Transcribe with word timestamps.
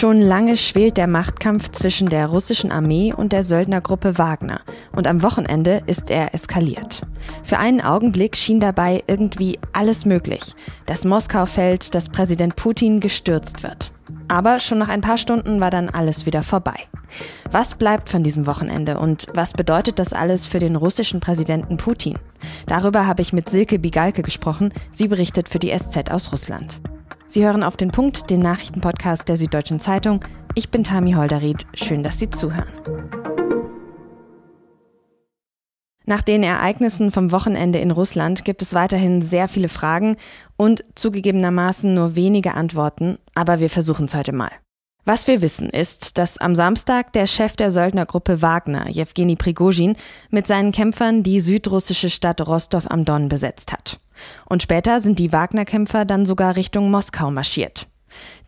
Schon 0.00 0.22
lange 0.22 0.56
schwelt 0.56 0.96
der 0.96 1.06
Machtkampf 1.06 1.72
zwischen 1.72 2.08
der 2.08 2.28
russischen 2.28 2.72
Armee 2.72 3.12
und 3.14 3.34
der 3.34 3.44
Söldnergruppe 3.44 4.16
Wagner 4.16 4.62
und 4.96 5.06
am 5.06 5.22
Wochenende 5.22 5.82
ist 5.84 6.10
er 6.10 6.32
eskaliert. 6.32 7.02
Für 7.42 7.58
einen 7.58 7.82
Augenblick 7.82 8.34
schien 8.34 8.60
dabei 8.60 9.04
irgendwie 9.08 9.58
alles 9.74 10.06
möglich, 10.06 10.54
dass 10.86 11.04
Moskau 11.04 11.44
fällt, 11.44 11.94
dass 11.94 12.08
Präsident 12.08 12.56
Putin 12.56 13.00
gestürzt 13.00 13.62
wird. 13.62 13.92
Aber 14.26 14.58
schon 14.58 14.78
nach 14.78 14.88
ein 14.88 15.02
paar 15.02 15.18
Stunden 15.18 15.60
war 15.60 15.70
dann 15.70 15.90
alles 15.90 16.24
wieder 16.24 16.42
vorbei. 16.42 16.86
Was 17.50 17.74
bleibt 17.74 18.08
von 18.08 18.22
diesem 18.22 18.46
Wochenende 18.46 18.98
und 18.98 19.26
was 19.34 19.52
bedeutet 19.52 19.98
das 19.98 20.14
alles 20.14 20.46
für 20.46 20.60
den 20.60 20.76
russischen 20.76 21.20
Präsidenten 21.20 21.76
Putin? 21.76 22.18
Darüber 22.66 23.06
habe 23.06 23.20
ich 23.20 23.34
mit 23.34 23.50
Silke 23.50 23.78
Bigalke 23.78 24.22
gesprochen. 24.22 24.72
Sie 24.90 25.08
berichtet 25.08 25.50
für 25.50 25.58
die 25.58 25.76
SZ 25.76 26.10
aus 26.10 26.32
Russland. 26.32 26.80
Sie 27.30 27.44
hören 27.44 27.62
auf 27.62 27.76
den 27.76 27.92
Punkt, 27.92 28.28
den 28.28 28.40
Nachrichtenpodcast 28.40 29.28
der 29.28 29.36
Süddeutschen 29.36 29.78
Zeitung. 29.78 30.18
Ich 30.56 30.72
bin 30.72 30.82
Tami 30.82 31.12
Holderried. 31.12 31.64
Schön, 31.74 32.02
dass 32.02 32.18
Sie 32.18 32.28
zuhören. 32.28 32.66
Nach 36.06 36.22
den 36.22 36.42
Ereignissen 36.42 37.12
vom 37.12 37.30
Wochenende 37.30 37.78
in 37.78 37.92
Russland 37.92 38.44
gibt 38.44 38.62
es 38.62 38.74
weiterhin 38.74 39.22
sehr 39.22 39.46
viele 39.46 39.68
Fragen 39.68 40.16
und 40.56 40.84
zugegebenermaßen 40.96 41.94
nur 41.94 42.16
wenige 42.16 42.54
Antworten, 42.54 43.18
aber 43.36 43.60
wir 43.60 43.70
versuchen 43.70 44.06
es 44.06 44.14
heute 44.14 44.32
mal. 44.32 44.50
Was 45.04 45.28
wir 45.28 45.40
wissen 45.40 45.70
ist, 45.70 46.18
dass 46.18 46.36
am 46.36 46.56
Samstag 46.56 47.12
der 47.12 47.28
Chef 47.28 47.54
der 47.54 47.70
Söldnergruppe 47.70 48.42
Wagner, 48.42 48.88
Jewgeni 48.88 49.36
Prigozhin, 49.36 49.94
mit 50.30 50.48
seinen 50.48 50.72
Kämpfern 50.72 51.22
die 51.22 51.40
südrussische 51.40 52.10
Stadt 52.10 52.44
Rostov 52.44 52.90
am 52.90 53.04
Don 53.04 53.28
besetzt 53.28 53.72
hat. 53.72 54.00
Und 54.46 54.62
später 54.62 55.00
sind 55.00 55.18
die 55.18 55.32
Wagner-Kämpfer 55.32 56.04
dann 56.04 56.26
sogar 56.26 56.56
Richtung 56.56 56.90
Moskau 56.90 57.30
marschiert. 57.30 57.86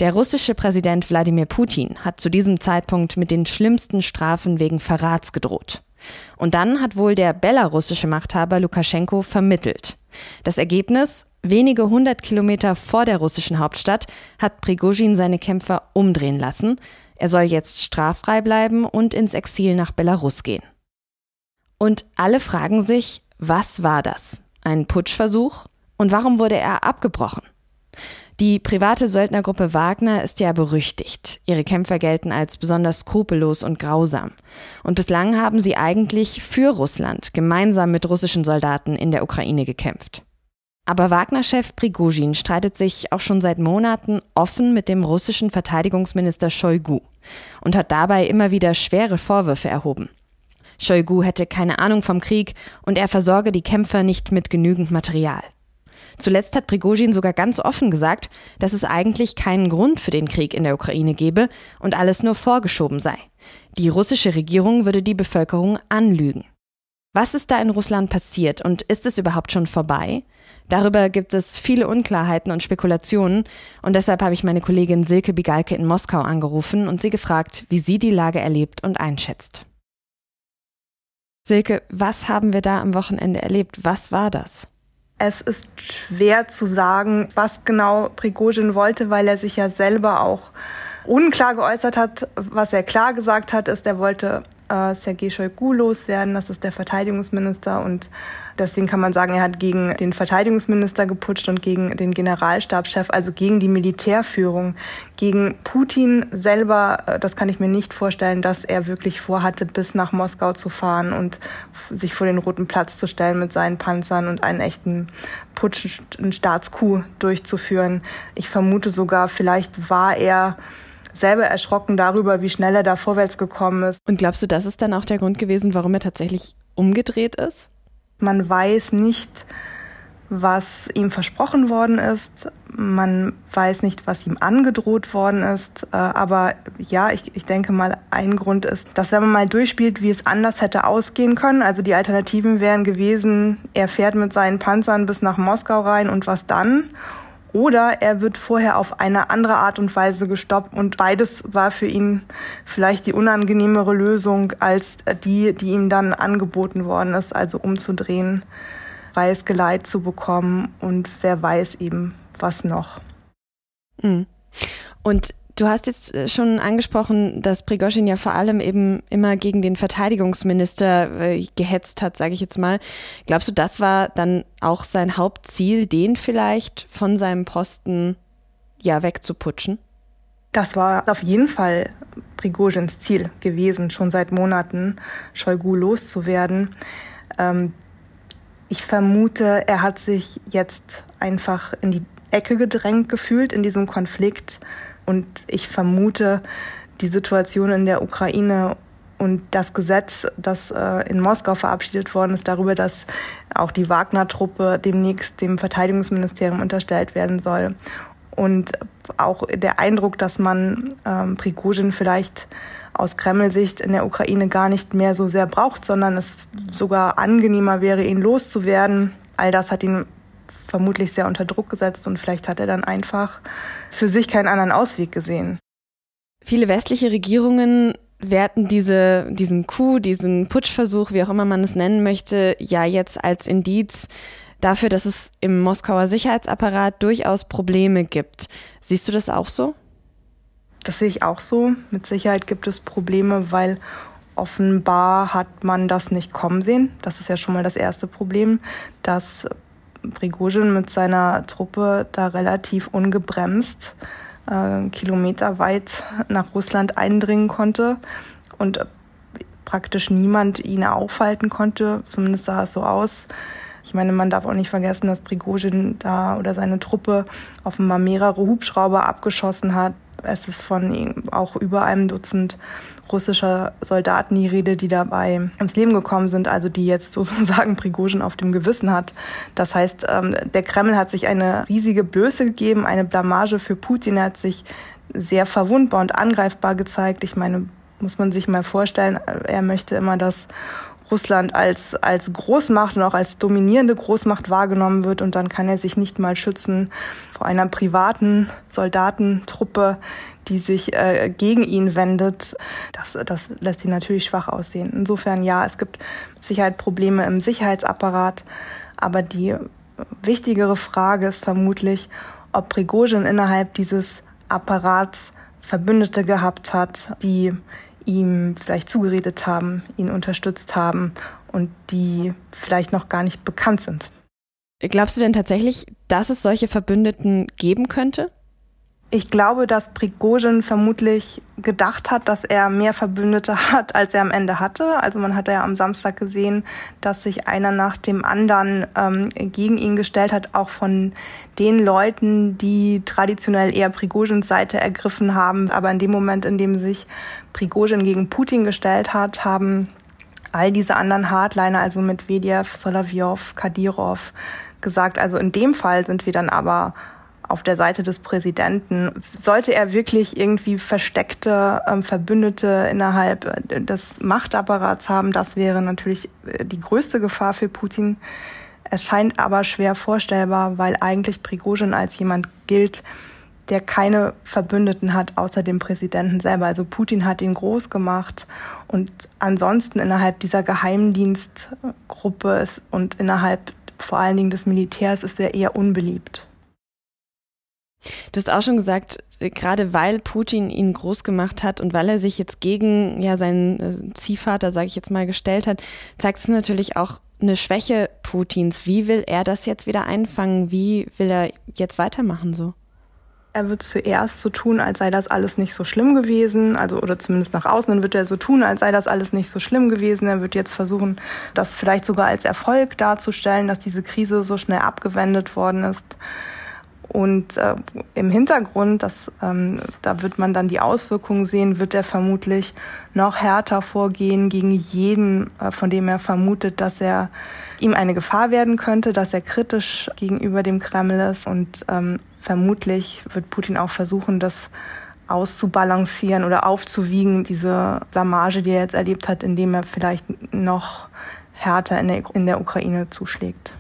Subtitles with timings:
[0.01, 5.33] Der russische Präsident Wladimir Putin hat zu diesem Zeitpunkt mit den schlimmsten Strafen wegen Verrats
[5.33, 5.83] gedroht.
[6.37, 9.97] Und dann hat wohl der belarussische Machthaber Lukaschenko vermittelt.
[10.43, 11.27] Das Ergebnis?
[11.43, 14.07] Wenige hundert Kilometer vor der russischen Hauptstadt
[14.41, 16.77] hat Prigozhin seine Kämpfer umdrehen lassen.
[17.17, 20.63] Er soll jetzt straffrei bleiben und ins Exil nach Belarus gehen.
[21.79, 24.42] Und alle fragen sich, was war das?
[24.63, 25.67] Ein Putschversuch?
[25.97, 27.43] Und warum wurde er abgebrochen?
[28.41, 31.41] Die private Söldnergruppe Wagner ist ja berüchtigt.
[31.47, 34.33] Ihre Kämpfer gelten als besonders skrupellos und grausam.
[34.83, 40.25] Und bislang haben sie eigentlich für Russland gemeinsam mit russischen Soldaten in der Ukraine gekämpft.
[40.87, 47.01] Aber Wagner-Chef Prigozhin streitet sich auch schon seit Monaten offen mit dem russischen Verteidigungsminister Shoigu
[47.61, 50.09] und hat dabei immer wieder schwere Vorwürfe erhoben.
[50.83, 55.43] Shoigu hätte keine Ahnung vom Krieg und er versorge die Kämpfer nicht mit genügend Material.
[56.19, 60.55] Zuletzt hat Prigozhin sogar ganz offen gesagt, dass es eigentlich keinen Grund für den Krieg
[60.55, 61.49] in der Ukraine gebe
[61.81, 63.17] und alles nur vorgeschoben sei.
[63.79, 66.45] Die russische Regierung würde die Bevölkerung anlügen.
[67.15, 70.25] Was ist da in Russland passiert und ist es überhaupt schon vorbei?
[70.69, 73.45] Darüber gibt es viele Unklarheiten und Spekulationen
[73.83, 77.79] und deshalb habe ich meine Kollegin Silke Bigalke in Moskau angerufen und sie gefragt, wie
[77.79, 79.67] sie die Lage erlebt und einschätzt.
[81.45, 83.79] Silke, was haben wir da am Wochenende erlebt?
[83.83, 84.69] Was war das?
[85.19, 90.51] Es ist schwer zu sagen, was genau Prigozhin wollte, weil er sich ja selber auch
[91.05, 92.29] unklar geäußert hat.
[92.37, 96.35] Was er klar gesagt hat, ist, er wollte äh, Sergei Shoigu loswerden.
[96.35, 98.09] Das ist der Verteidigungsminister und
[98.59, 103.33] deswegen kann man sagen, er hat gegen den Verteidigungsminister geputscht und gegen den Generalstabschef, also
[103.33, 104.75] gegen die Militärführung,
[105.17, 106.99] gegen Putin selber.
[107.07, 110.71] Äh, das kann ich mir nicht vorstellen, dass er wirklich vorhatte, bis nach Moskau zu
[110.71, 111.39] fahren und
[111.91, 115.09] sich vor den Roten Platz zu stellen mit seinen Panzern und einen echten
[115.55, 118.01] Putsch, einen Staatscoup durchzuführen.
[118.35, 120.57] Ich vermute sogar, vielleicht war er
[121.13, 124.01] selber erschrocken darüber, wie schnell er da vorwärts gekommen ist.
[124.07, 127.69] Und glaubst du, das ist dann auch der Grund gewesen, warum er tatsächlich umgedreht ist?
[128.19, 129.31] Man weiß nicht,
[130.35, 132.51] was ihm versprochen worden ist.
[132.75, 135.87] Man weiß nicht, was ihm angedroht worden ist.
[135.93, 140.01] Äh, aber ja, ich, ich denke mal, ein Grund ist, dass wenn man mal durchspielt,
[140.01, 144.59] wie es anders hätte ausgehen können, also die Alternativen wären gewesen, er fährt mit seinen
[144.59, 146.89] Panzern bis nach Moskau rein und was dann?
[147.53, 151.87] Oder er wird vorher auf eine andere Art und Weise gestoppt und beides war für
[151.87, 152.23] ihn
[152.65, 158.43] vielleicht die unangenehmere Lösung als die, die ihm dann angeboten worden ist, also umzudrehen,
[159.13, 163.01] freies Geleit zu bekommen und wer weiß eben was noch.
[164.01, 164.27] Mhm.
[165.03, 169.61] Und Du hast jetzt äh, schon angesprochen, dass Prigozhin ja vor allem eben immer gegen
[169.61, 172.79] den Verteidigungsminister äh, gehetzt hat, sage ich jetzt mal.
[173.27, 178.17] Glaubst du, das war dann auch sein Hauptziel, den vielleicht von seinem Posten
[178.81, 179.79] ja wegzuputschen?
[180.53, 181.91] Das war auf jeden Fall
[182.37, 184.97] Prigozhins Ziel gewesen, schon seit Monaten
[185.35, 186.71] Shoigu loszuwerden.
[187.39, 187.73] Ähm,
[188.69, 194.61] ich vermute, er hat sich jetzt einfach in die Ecke gedrängt gefühlt in diesem Konflikt
[195.07, 196.43] und ich vermute,
[197.01, 198.77] die Situation in der Ukraine
[199.19, 203.07] und das Gesetz, das äh, in Moskau verabschiedet worden ist, darüber, dass
[203.55, 207.77] auch die Wagner-Truppe demnächst dem Verteidigungsministerium unterstellt werden soll.
[208.35, 208.73] Und
[209.19, 212.49] auch der Eindruck, dass man ähm, Prigozhin vielleicht
[212.95, 216.35] aus Kreml-Sicht in der Ukraine gar nicht mehr so sehr braucht, sondern es
[216.71, 219.13] sogar angenehmer wäre, ihn loszuwerden.
[219.37, 220.05] All das hat ihn
[220.73, 223.43] vermutlich sehr unter Druck gesetzt und vielleicht hat er dann einfach
[223.91, 225.59] für sich keinen anderen Ausweg gesehen.
[226.43, 232.03] Viele westliche Regierungen werten diese, diesen Coup, diesen Putschversuch, wie auch immer man es nennen
[232.03, 234.09] möchte, ja jetzt als Indiz
[234.63, 238.47] dafür, dass es im Moskauer Sicherheitsapparat durchaus Probleme gibt.
[238.81, 239.75] Siehst du das auch so?
[240.85, 241.73] Das sehe ich auch so.
[241.91, 243.79] Mit Sicherheit gibt es Probleme, weil
[244.37, 246.93] offenbar hat man das nicht kommen sehen.
[247.03, 248.61] Das ist ja schon mal das erste Problem,
[249.03, 249.47] dass
[250.15, 253.95] Prigozhin mit seiner Truppe da relativ ungebremst
[254.51, 257.97] äh, kilometerweit nach Russland eindringen konnte
[258.59, 258.85] und
[259.65, 262.01] praktisch niemand ihn aufhalten konnte.
[262.05, 263.27] Zumindest sah es so aus.
[263.85, 267.25] Ich meine, man darf auch nicht vergessen, dass Prigozhin da oder seine Truppe
[267.65, 269.95] offenbar mehrere Hubschrauber abgeschossen hat.
[270.23, 272.59] Es ist von auch über einem Dutzend
[273.13, 278.23] russischer Soldaten die Rede, die dabei ums Leben gekommen sind, also die jetzt sozusagen Prigozhin
[278.23, 279.13] auf dem Gewissen hat.
[279.55, 284.17] Das heißt, ähm, der Kreml hat sich eine riesige Blöße gegeben, eine Blamage für Putin.
[284.17, 284.65] Er hat sich
[285.15, 287.25] sehr verwundbar und angreifbar gezeigt.
[287.25, 287.67] Ich meine,
[288.01, 290.47] muss man sich mal vorstellen, er möchte immer, dass
[291.13, 295.79] Russland als, als Großmacht und auch als dominierende Großmacht wahrgenommen wird und dann kann er
[295.79, 296.91] sich nicht mal schützen
[297.31, 299.99] vor einer privaten Soldatentruppe,
[300.49, 302.57] die sich äh, gegen ihn wendet.
[302.93, 304.91] Das, das lässt ihn natürlich schwach aussehen.
[304.93, 305.99] Insofern ja, es gibt
[306.35, 308.43] mit Sicherheit Probleme im Sicherheitsapparat,
[308.97, 309.55] aber die
[310.23, 312.09] wichtigere Frage ist vermutlich,
[312.53, 317.53] ob Prigozhin innerhalb dieses Apparats Verbündete gehabt hat, die
[318.07, 321.13] ihm vielleicht zugeredet haben, ihn unterstützt haben
[321.49, 324.11] und die vielleicht noch gar nicht bekannt sind.
[324.81, 328.33] Glaubst du denn tatsächlich, dass es solche Verbündeten geben könnte?
[329.15, 334.31] Ich glaube, dass Prigozhin vermutlich gedacht hat, dass er mehr Verbündete hat, als er am
[334.31, 335.03] Ende hatte.
[335.03, 336.65] Also man hat ja am Samstag gesehen,
[337.03, 341.13] dass sich einer nach dem anderen ähm, gegen ihn gestellt hat, auch von
[341.59, 345.71] den Leuten, die traditionell eher Prigozhins Seite ergriffen haben.
[345.71, 347.07] Aber in dem Moment, in dem sich
[347.53, 349.89] Prigozhin gegen Putin gestellt hat, haben
[350.53, 354.33] all diese anderen Hardliner, also Medvedev, Solovyov, Kadyrov,
[354.81, 356.95] gesagt, also in dem Fall sind wir dann aber
[357.53, 359.11] auf der Seite des Präsidenten.
[359.39, 366.31] Sollte er wirklich irgendwie versteckte ähm, Verbündete innerhalb äh, des Machtapparats haben, das wäre natürlich
[366.47, 368.17] äh, die größte Gefahr für Putin.
[368.91, 373.03] Es scheint aber schwer vorstellbar, weil eigentlich Prigozhin als jemand gilt,
[373.69, 376.67] der keine Verbündeten hat außer dem Präsidenten selber.
[376.67, 378.47] Also Putin hat ihn groß gemacht
[378.89, 385.77] und ansonsten innerhalb dieser Geheimdienstgruppe und innerhalb vor allen Dingen des Militärs ist er eher
[385.77, 386.49] unbeliebt.
[388.33, 392.19] Du hast auch schon gesagt, gerade weil Putin ihn groß gemacht hat und weil er
[392.19, 395.83] sich jetzt gegen ja seinen äh, Ziehvater, sage ich jetzt mal, gestellt hat,
[396.19, 398.87] zeigt es natürlich auch eine Schwäche Putins.
[398.87, 400.71] Wie will er das jetzt wieder einfangen?
[400.71, 402.75] Wie will er jetzt weitermachen so?
[403.55, 407.19] Er wird zuerst so tun, als sei das alles nicht so schlimm gewesen, also oder
[407.19, 409.91] zumindest nach außen dann wird er so tun, als sei das alles nicht so schlimm
[409.91, 410.27] gewesen.
[410.27, 411.21] Er wird jetzt versuchen,
[411.53, 416.05] das vielleicht sogar als Erfolg darzustellen, dass diese Krise so schnell abgewendet worden ist.
[417.13, 417.75] Und äh,
[418.15, 422.73] im Hintergrund, das, ähm, da wird man dann die Auswirkungen sehen, wird er vermutlich
[423.13, 427.29] noch härter vorgehen gegen jeden, äh, von dem er vermutet, dass er
[427.81, 431.47] ihm eine Gefahr werden könnte, dass er kritisch gegenüber dem Kreml ist.
[431.47, 434.71] Und ähm, vermutlich wird Putin auch versuchen, das
[435.29, 441.09] auszubalancieren oder aufzuwiegen, diese Blamage, die er jetzt erlebt hat, indem er vielleicht noch
[441.53, 443.75] härter in der, in der Ukraine zuschlägt.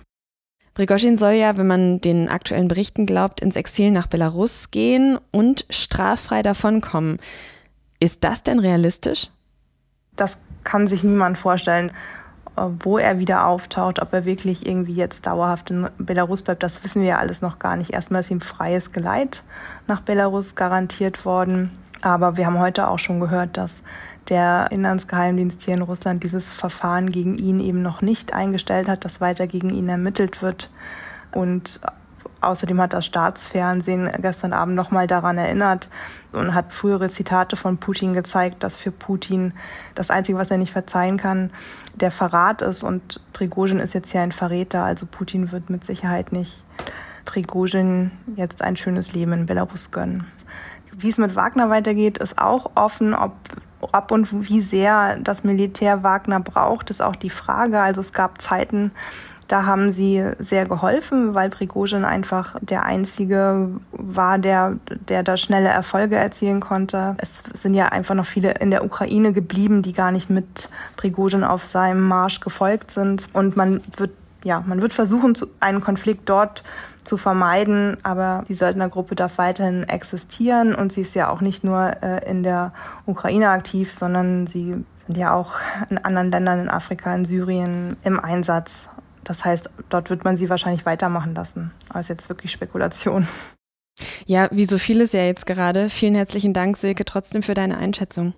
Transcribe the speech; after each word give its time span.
Prigozhin 0.74 1.16
soll 1.16 1.32
ja, 1.32 1.56
wenn 1.56 1.66
man 1.66 2.00
den 2.00 2.28
aktuellen 2.28 2.68
Berichten 2.68 3.04
glaubt, 3.04 3.40
ins 3.40 3.56
Exil 3.56 3.90
nach 3.90 4.06
Belarus 4.06 4.70
gehen 4.70 5.18
und 5.30 5.66
straffrei 5.68 6.42
davonkommen. 6.42 7.18
Ist 8.00 8.24
das 8.24 8.42
denn 8.42 8.58
realistisch? 8.58 9.30
Das 10.16 10.36
kann 10.64 10.88
sich 10.88 11.02
niemand 11.02 11.38
vorstellen. 11.38 11.92
Äh, 12.56 12.62
wo 12.80 12.98
er 12.98 13.18
wieder 13.18 13.46
auftaucht, 13.46 14.00
ob 14.00 14.12
er 14.12 14.24
wirklich 14.24 14.66
irgendwie 14.66 14.94
jetzt 14.94 15.26
dauerhaft 15.26 15.70
in 15.70 15.88
Belarus 15.98 16.42
bleibt, 16.42 16.62
das 16.62 16.84
wissen 16.84 17.02
wir 17.02 17.08
ja 17.08 17.18
alles 17.18 17.40
noch 17.40 17.58
gar 17.58 17.76
nicht. 17.76 17.92
Erstmal 17.92 18.20
ist 18.20 18.30
ihm 18.30 18.40
freies 18.40 18.92
Geleit 18.92 19.42
nach 19.86 20.00
Belarus 20.00 20.54
garantiert 20.54 21.24
worden. 21.24 21.70
Aber 22.02 22.36
wir 22.36 22.46
haben 22.46 22.58
heute 22.58 22.88
auch 22.88 22.98
schon 22.98 23.20
gehört, 23.20 23.56
dass 23.56 23.70
der 24.28 24.68
Inlandsgeheimdienst 24.70 25.62
hier 25.62 25.74
in 25.74 25.82
Russland 25.82 26.22
dieses 26.22 26.50
Verfahren 26.52 27.10
gegen 27.10 27.38
ihn 27.38 27.60
eben 27.60 27.82
noch 27.82 28.02
nicht 28.02 28.32
eingestellt 28.32 28.88
hat, 28.88 29.04
dass 29.04 29.20
weiter 29.20 29.46
gegen 29.46 29.70
ihn 29.70 29.88
ermittelt 29.88 30.42
wird. 30.42 30.70
Und 31.32 31.80
außerdem 32.40 32.80
hat 32.80 32.92
das 32.92 33.06
Staatsfernsehen 33.06 34.10
gestern 34.20 34.52
Abend 34.52 34.74
nochmal 34.74 35.06
daran 35.06 35.38
erinnert 35.38 35.88
und 36.32 36.54
hat 36.54 36.72
frühere 36.72 37.10
Zitate 37.10 37.56
von 37.56 37.78
Putin 37.78 38.14
gezeigt, 38.14 38.62
dass 38.62 38.76
für 38.76 38.90
Putin 38.90 39.52
das 39.94 40.10
Einzige, 40.10 40.38
was 40.38 40.50
er 40.50 40.58
nicht 40.58 40.72
verzeihen 40.72 41.16
kann, 41.16 41.50
der 41.94 42.10
Verrat 42.10 42.62
ist. 42.62 42.82
Und 42.82 43.20
Prigozhin 43.32 43.78
ist 43.78 43.94
jetzt 43.94 44.12
ja 44.12 44.22
ein 44.22 44.32
Verräter, 44.32 44.84
also 44.84 45.06
Putin 45.06 45.52
wird 45.52 45.70
mit 45.70 45.84
Sicherheit 45.84 46.32
nicht 46.32 46.62
Prigozhin 47.24 48.10
jetzt 48.36 48.62
ein 48.62 48.76
schönes 48.76 49.12
Leben 49.12 49.32
in 49.32 49.46
Belarus 49.46 49.90
gönnen. 49.90 50.26
Wie 50.92 51.08
es 51.08 51.18
mit 51.18 51.36
Wagner 51.36 51.70
weitergeht, 51.70 52.18
ist 52.18 52.38
auch 52.38 52.72
offen, 52.74 53.14
ob 53.14 53.32
ab 53.90 54.12
und 54.12 54.48
wie 54.48 54.60
sehr 54.60 55.16
das 55.18 55.44
Militär 55.44 56.02
Wagner 56.02 56.40
braucht, 56.40 56.90
ist 56.90 57.02
auch 57.02 57.16
die 57.16 57.30
Frage. 57.30 57.80
Also 57.80 58.00
es 58.00 58.12
gab 58.12 58.40
Zeiten, 58.40 58.92
da 59.48 59.66
haben 59.66 59.92
sie 59.92 60.24
sehr 60.38 60.64
geholfen, 60.64 61.34
weil 61.34 61.50
Prigozhin 61.50 62.06
einfach 62.06 62.56
der 62.62 62.86
einzige 62.86 63.68
war, 63.90 64.38
der, 64.38 64.78
der 65.08 65.22
da 65.22 65.36
schnelle 65.36 65.68
Erfolge 65.68 66.16
erzielen 66.16 66.60
konnte. 66.60 67.16
Es 67.18 67.60
sind 67.60 67.74
ja 67.74 67.88
einfach 67.88 68.14
noch 68.14 68.24
viele 68.24 68.52
in 68.52 68.70
der 68.70 68.82
Ukraine 68.82 69.34
geblieben, 69.34 69.82
die 69.82 69.92
gar 69.92 70.10
nicht 70.10 70.30
mit 70.30 70.70
Prigozhin 70.96 71.44
auf 71.44 71.64
seinem 71.64 72.00
Marsch 72.00 72.40
gefolgt 72.40 72.92
sind. 72.92 73.28
Und 73.34 73.54
man 73.54 73.82
wird, 73.98 74.12
ja, 74.42 74.62
man 74.66 74.80
wird 74.80 74.94
versuchen, 74.94 75.36
einen 75.60 75.82
Konflikt 75.82 76.30
dort 76.30 76.64
zu 77.04 77.16
vermeiden. 77.16 77.96
Aber 78.02 78.44
die 78.48 78.54
Söldnergruppe 78.54 79.14
darf 79.14 79.38
weiterhin 79.38 79.84
existieren 79.84 80.74
und 80.74 80.92
sie 80.92 81.02
ist 81.02 81.14
ja 81.14 81.30
auch 81.30 81.40
nicht 81.40 81.64
nur 81.64 82.02
äh, 82.02 82.28
in 82.28 82.42
der 82.42 82.72
Ukraine 83.06 83.50
aktiv, 83.50 83.92
sondern 83.92 84.46
sie 84.46 84.84
sind 85.06 85.16
ja 85.16 85.34
auch 85.34 85.54
in 85.90 85.98
anderen 85.98 86.30
Ländern 86.30 86.60
in 86.60 86.68
Afrika, 86.68 87.14
in 87.14 87.24
Syrien 87.24 87.96
im 88.04 88.20
Einsatz. 88.20 88.88
Das 89.24 89.44
heißt, 89.44 89.70
dort 89.88 90.10
wird 90.10 90.24
man 90.24 90.36
sie 90.36 90.48
wahrscheinlich 90.48 90.86
weitermachen 90.86 91.34
lassen, 91.34 91.72
als 91.88 92.08
jetzt 92.08 92.28
wirklich 92.28 92.52
Spekulation. 92.52 93.28
Ja, 94.26 94.48
wie 94.50 94.64
so 94.64 94.78
vieles 94.78 95.12
ja 95.12 95.22
jetzt 95.22 95.46
gerade. 95.46 95.88
Vielen 95.90 96.14
herzlichen 96.14 96.52
Dank, 96.52 96.76
Silke, 96.76 97.04
trotzdem 97.04 97.42
für 97.42 97.54
deine 97.54 97.76
Einschätzung. 97.78 98.34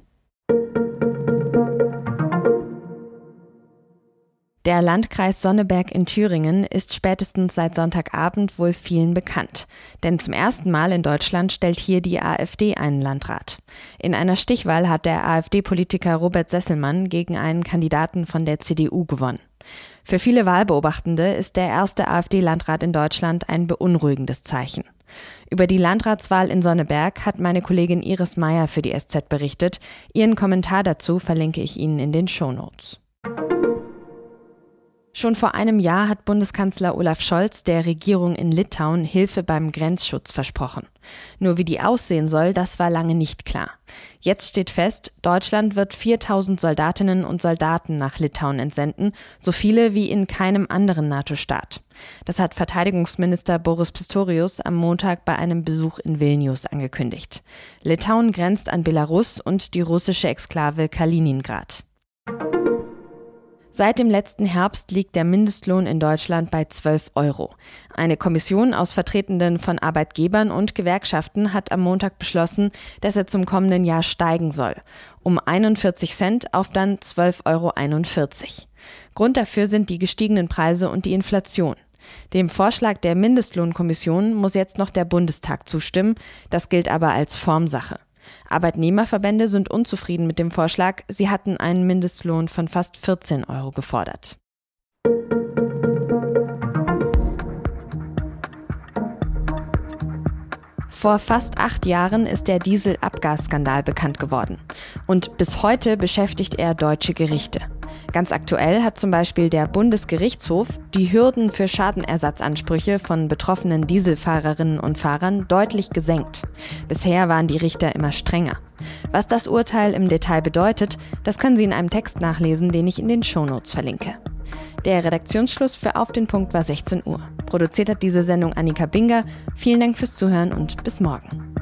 Der 4.65 4.81
Landkreis 4.81 5.43
Sonneberg 5.43 5.93
in 5.93 6.07
Thüringen 6.07 6.65
ist 6.65 6.95
spätestens 6.95 7.55
seit 7.55 7.75
Sonntagabend 7.75 8.59
wohl 8.59 8.73
vielen 8.73 9.13
bekannt. 9.13 9.67
Denn 10.03 10.19
zum 10.19 10.33
ersten 10.33 10.71
Mal 10.71 10.91
in 10.91 11.03
Deutschland 11.03 11.53
stellt 11.53 11.79
hier 11.79 12.01
die 12.01 12.19
AfD 12.19 12.75
einen 12.75 13.03
Landrat. 13.03 13.59
In 14.01 14.15
einer 14.15 14.37
Stichwahl 14.37 14.89
hat 14.89 15.05
der 15.05 15.29
AfD-Politiker 15.29 16.17
Robert 16.17 16.49
Sesselmann 16.49 17.11
gegen 17.11 17.37
einen 17.37 17.63
Kandidaten 17.63 18.25
von 18.25 18.47
der 18.47 18.59
CDU 18.59 19.05
gewonnen. 19.05 19.39
Für 20.03 20.19
viele 20.19 20.47
Wahlbeobachtende 20.47 21.35
ist 21.35 21.57
der 21.57 21.69
erste 21.69 22.09
AfD-Landrat 22.09 22.83
in 22.83 22.93
Deutschland 22.95 23.51
ein 23.51 23.67
beunruhigendes 23.67 24.45
Zeichen. 24.45 24.85
Über 25.51 25.67
die 25.67 25.79
Landratswahl 25.79 26.51
in 26.51 26.63
Sonneberg 26.63 27.27
hat 27.27 27.39
meine 27.39 27.61
Kollegin 27.61 28.01
Iris 28.01 28.39
Meyer 28.39 28.67
für 28.67 28.81
die 28.81 28.99
SZ 28.99 29.29
berichtet. 29.29 29.79
Ihren 30.15 30.37
Kommentar 30.37 30.83
dazu 30.83 31.19
verlinke 31.19 31.61
ich 31.61 31.79
Ihnen 31.79 31.99
in 31.99 32.13
den 32.13 32.29
Show 32.29 32.51
Notes. 32.51 32.99
Schon 35.17 35.37
vor 35.37 35.55
einem 35.55 35.79
Jahr 35.79 36.09
hat 36.09 36.25
Bundeskanzler 36.25 36.97
Olaf 36.97 37.21
Scholz 37.21 37.63
der 37.63 37.87
Regierung 37.87 38.35
in 38.35 38.51
Litauen 38.51 39.05
Hilfe 39.05 39.45
beim 39.45 39.71
Grenzschutz 39.71 40.33
versprochen. 40.33 40.89
Nur 41.39 41.57
wie 41.57 41.65
die 41.65 41.81
aussehen 41.81 42.27
soll, 42.27 42.53
das 42.53 42.81
war 42.81 42.91
lange 42.91 43.15
nicht 43.15 43.45
klar. 43.45 43.71
Jetzt 44.19 44.49
steht 44.49 44.71
fest, 44.71 45.13
Deutschland 45.23 45.77
wird 45.77 45.95
4000 45.95 46.59
Soldatinnen 46.59 47.25
und 47.25 47.41
Soldaten 47.41 47.97
nach 47.97 48.19
Litauen 48.19 48.59
entsenden, 48.59 49.13
so 49.39 49.53
viele 49.53 49.95
wie 49.95 50.11
in 50.11 50.27
keinem 50.27 50.67
anderen 50.69 51.07
NATO-Staat. 51.07 51.81
Das 52.25 52.41
hat 52.41 52.55
Verteidigungsminister 52.55 53.61
Boris 53.61 53.93
Pistorius 53.93 54.61
am 54.61 54.75
Montag 54.75 55.25
bei 55.25 55.37
einem 55.37 55.63
Besuch 55.63 56.01
in 56.01 56.19
Vilnius 56.19 56.67
angekündigt. 56.67 57.45
Litauen 57.85 58.33
grenzt 58.33 58.69
an 58.69 58.83
Belarus 58.83 59.41
und 59.41 59.75
die 59.75 59.81
russische 59.81 60.27
Exklave 60.27 60.89
Kaliningrad. 60.89 61.85
Seit 63.77 63.99
dem 63.99 64.09
letzten 64.09 64.45
Herbst 64.45 64.93
liegt 64.93 65.17
der 65.17 65.25
Mindestlohn 65.25 65.87
in 65.87 65.99
Deutschland 65.99 66.53
bei 66.53 66.65
12 66.65 67.11
Euro. 67.17 67.57
Eine 67.93 68.17
Kommission 68.17 68.73
aus 68.73 68.93
Vertretenden 68.93 69.59
von 69.59 69.81
Arbeitgebern 69.81 70.53
und 70.53 70.77
Gewerkschaften 70.77 71.53
hat 71.53 71.73
am 71.73 71.81
Montag 71.81 72.21
beschlossen, 72.21 72.71
dass 73.01 73.17
er 73.17 73.27
zum 73.27 73.47
kommenden 73.47 73.85
Jahr 73.85 74.05
steigen 74.05 74.53
soll. 74.53 74.77
Um 75.25 75.41
41 75.41 76.15
Cent 76.15 76.55
auf 76.55 76.71
dann 76.71 76.99
12,41 76.99 77.43
Euro. 77.47 77.73
Grund 79.17 79.37
dafür 79.37 79.67
sind 79.67 79.91
die 79.91 79.99
gestiegenen 79.99 80.47
Preise 80.47 80.89
und 80.89 81.05
die 81.05 81.13
Inflation. 81.13 81.75
Dem 82.33 82.51
Vorschlag 82.51 82.99
der 82.99 83.17
Mindestlohnkommission 83.17 84.35
muss 84.35 84.55
jetzt 84.55 84.79
noch 84.79 84.91
der 84.91 85.05
Bundestag 85.05 85.69
zustimmen. 85.69 86.15
Das 86.49 86.69
gilt 86.69 86.89
aber 86.89 87.11
als 87.11 87.35
Formsache. 87.35 87.99
Arbeitnehmerverbände 88.49 89.49
sind 89.49 89.71
unzufrieden 89.71 90.27
mit 90.27 90.39
dem 90.39 90.51
Vorschlag. 90.51 91.03
Sie 91.09 91.29
hatten 91.29 91.57
einen 91.57 91.87
Mindestlohn 91.87 92.49
von 92.49 92.69
fast 92.69 92.97
14 92.97 93.45
Euro 93.45 93.71
gefordert. 93.71 94.39
Vor 101.05 101.19
fast 101.19 101.59
acht 101.59 101.85
Jahren 101.85 102.25
ist 102.25 102.49
der 102.49 102.59
Dieselabgasskandal 102.59 103.83
bekannt 103.83 104.19
geworden. 104.19 104.57
Und 105.07 105.37
bis 105.37 105.63
heute 105.63 105.99
beschäftigt 105.99 106.55
er 106.55 106.75
deutsche 106.75 107.13
Gerichte. 107.13 107.61
Ganz 108.13 108.33
aktuell 108.33 108.83
hat 108.83 108.97
zum 108.97 109.11
Beispiel 109.11 109.51
der 109.51 109.67
Bundesgerichtshof 109.69 110.81
die 110.95 111.13
Hürden 111.13 111.51
für 111.51 111.69
Schadenersatzansprüche 111.69 112.99
von 112.99 113.29
betroffenen 113.29 113.87
Dieselfahrerinnen 113.87 114.81
und 114.81 114.97
Fahrern 114.97 115.47
deutlich 115.47 115.91
gesenkt. 115.91 116.45
Bisher 116.89 117.29
waren 117.29 117.49
die 117.49 117.59
Richter 117.59 117.95
immer 117.95 118.13
strenger. 118.13 118.57
Was 119.13 119.27
das 119.27 119.47
Urteil 119.47 119.93
im 119.93 120.09
Detail 120.09 120.41
bedeutet, 120.41 120.97
das 121.23 121.37
können 121.37 121.59
Sie 121.59 121.65
in 121.65 121.75
einem 121.75 121.91
Text 121.91 122.23
nachlesen, 122.23 122.73
den 122.73 122.87
ich 122.87 122.99
in 122.99 123.09
den 123.09 123.23
Shownotes 123.23 123.73
verlinke. 123.73 124.15
Der 124.85 125.03
Redaktionsschluss 125.03 125.77
für 125.77 125.97
Auf 125.97 126.13
den 126.13 126.27
Punkt 126.27 126.53
war 126.53 126.63
16 126.63 127.03
Uhr. 127.07 127.21
Produziert 127.47 127.89
hat 127.89 128.03
diese 128.03 128.23
Sendung 128.23 128.53
Annika 128.53 128.85
Binger. 128.85 129.25
Vielen 129.57 129.81
Dank 129.81 129.97
fürs 129.97 130.15
Zuhören 130.15 130.53
und 130.53 130.85
bis 130.85 131.01
morgen. 131.01 131.54